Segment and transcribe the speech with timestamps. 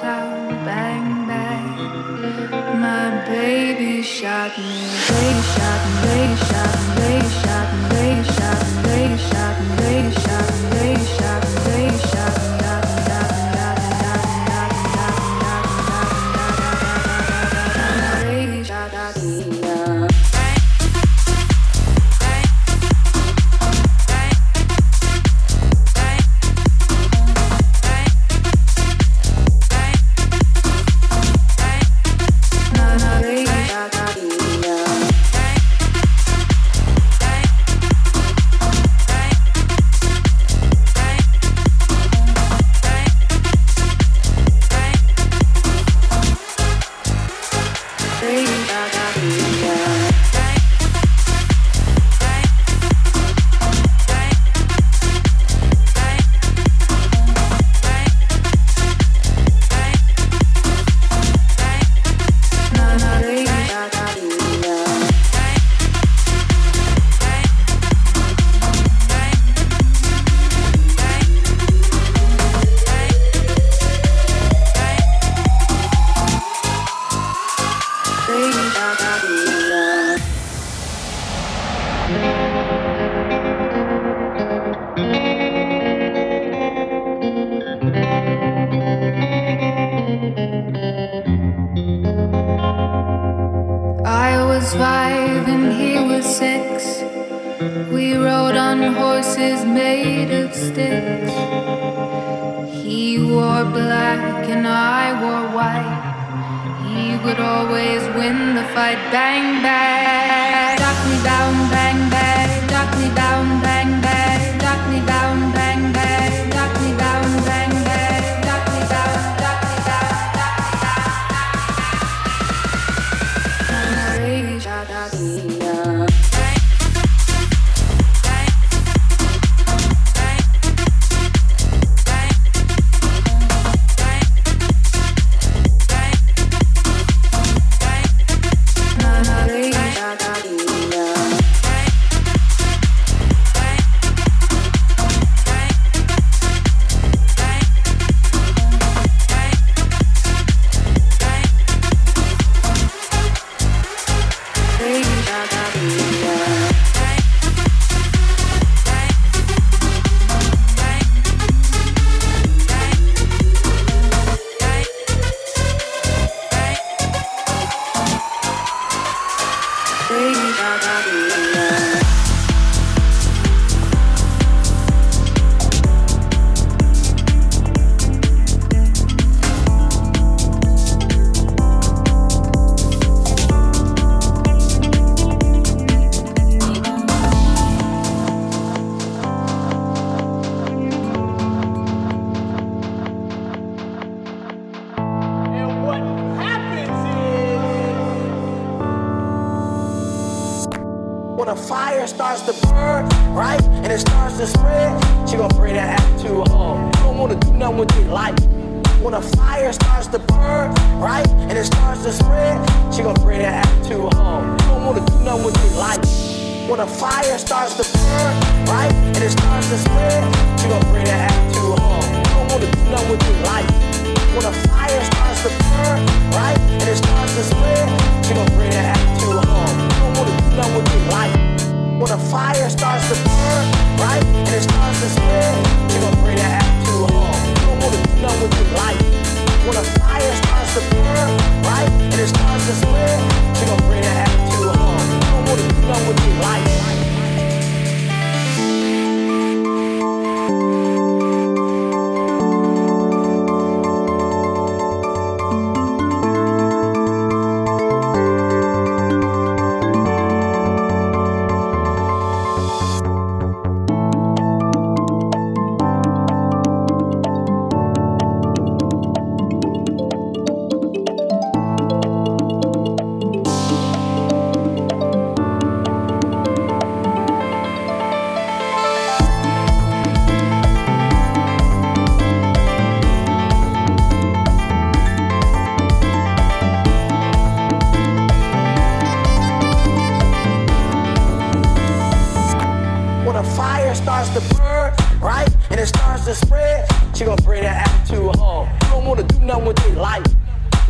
[0.00, 1.66] sound bang bang.
[2.80, 7.91] My baby shot me baby shot me baby shot me baby shot me.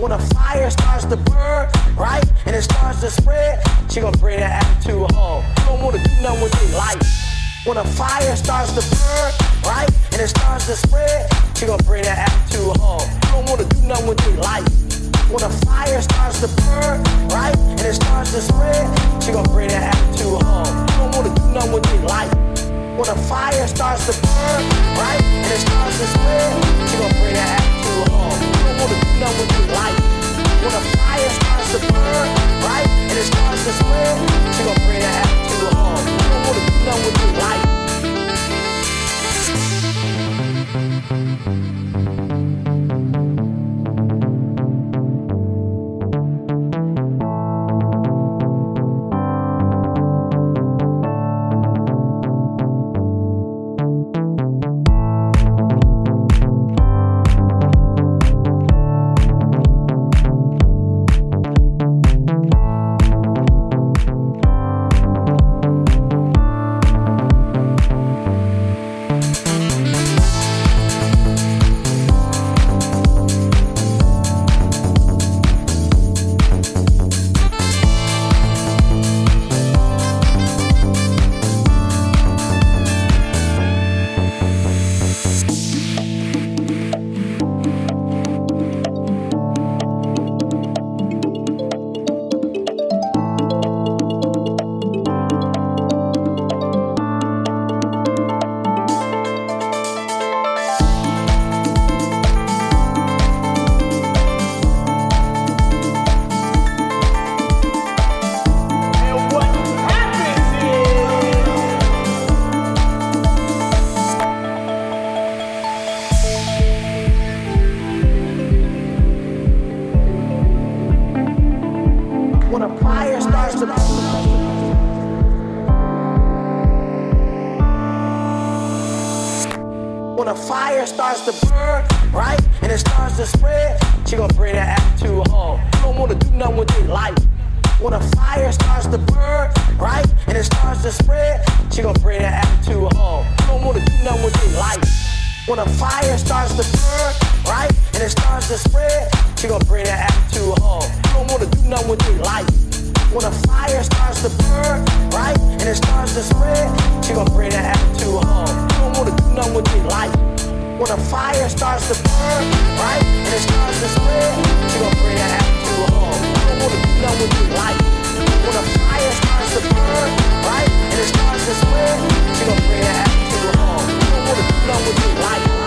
[0.02, 2.24] when a fire starts to burn, right?
[2.44, 5.44] And it starts to spread, she gonna bring that attitude home.
[5.58, 6.98] You don't wanna do nothing with your life.
[7.64, 9.30] When a fire starts to burn,
[9.62, 9.88] right?
[10.10, 13.06] And it starts to spread, she gonna bring that attitude home.
[13.06, 14.66] You don't wanna do nothing with your life.
[15.30, 16.98] When a fire starts to burn,
[17.30, 17.54] right?
[17.56, 18.90] And it starts to spread,
[19.22, 20.66] she gonna bring that attitude home.
[20.66, 22.34] You don't wanna do nothing with your life.
[22.98, 24.62] When a fire starts to burn,
[24.98, 25.22] right?
[25.22, 28.51] And it starts to spread, she gonna bring that attitude home.
[28.82, 30.00] Wanna do nothing with your life.
[30.60, 32.28] When a fire starts to burn,
[32.66, 34.18] right, and it starts to spread,
[34.56, 36.04] she gonna bring that attitude home.
[36.04, 37.81] You don't wanna do nothing with your life.
[149.52, 150.88] Gonna bring that attitude home.
[150.88, 152.48] You don't wanna do nothing with your life.
[153.12, 154.80] When a fire starts to burn,
[155.12, 156.72] right, and it starts to spread,
[157.04, 158.48] she gonna bring that attitude home.
[158.48, 160.16] You don't wanna do nothing with your life.
[160.80, 162.42] When a fire starts to burn,
[162.80, 164.32] right, and it starts to spread,
[164.72, 166.16] she gonna bring that attitude home.
[166.16, 167.80] You don't wanna do nothing with your life.
[168.24, 170.08] When a fire starts to burn,
[170.48, 171.96] right, and it starts to spread,
[172.40, 173.84] she gonna bring that attitude home.
[173.84, 175.61] You don't wanna do nothing with your life.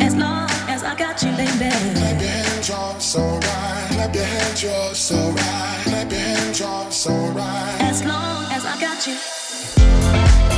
[0.00, 1.70] As long as I got you, baby.
[1.94, 4.14] Clap your hands, y'all, it's alright.
[4.14, 5.10] Your hands, your hands.
[7.80, 10.57] As long as I got you.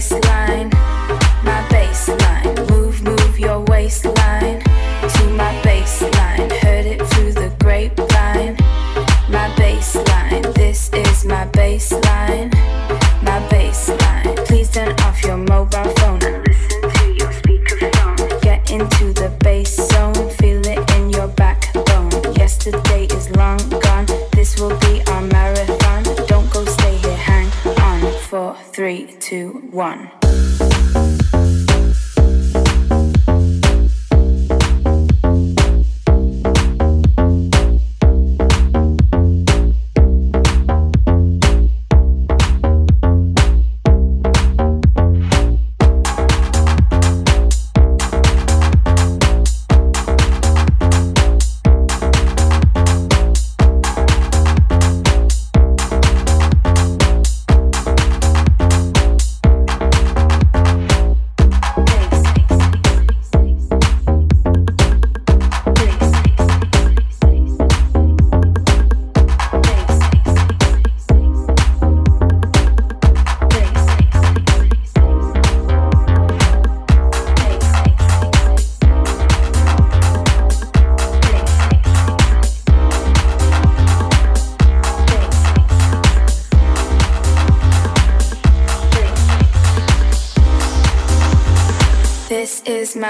[0.00, 0.31] place.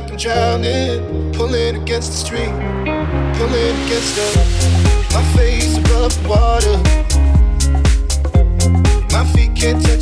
[0.00, 1.32] like I'm drowning.
[1.34, 2.54] Pulling against the street,
[3.38, 4.26] pulling against the.
[5.14, 6.76] My face above water.
[9.12, 9.93] My feet can't.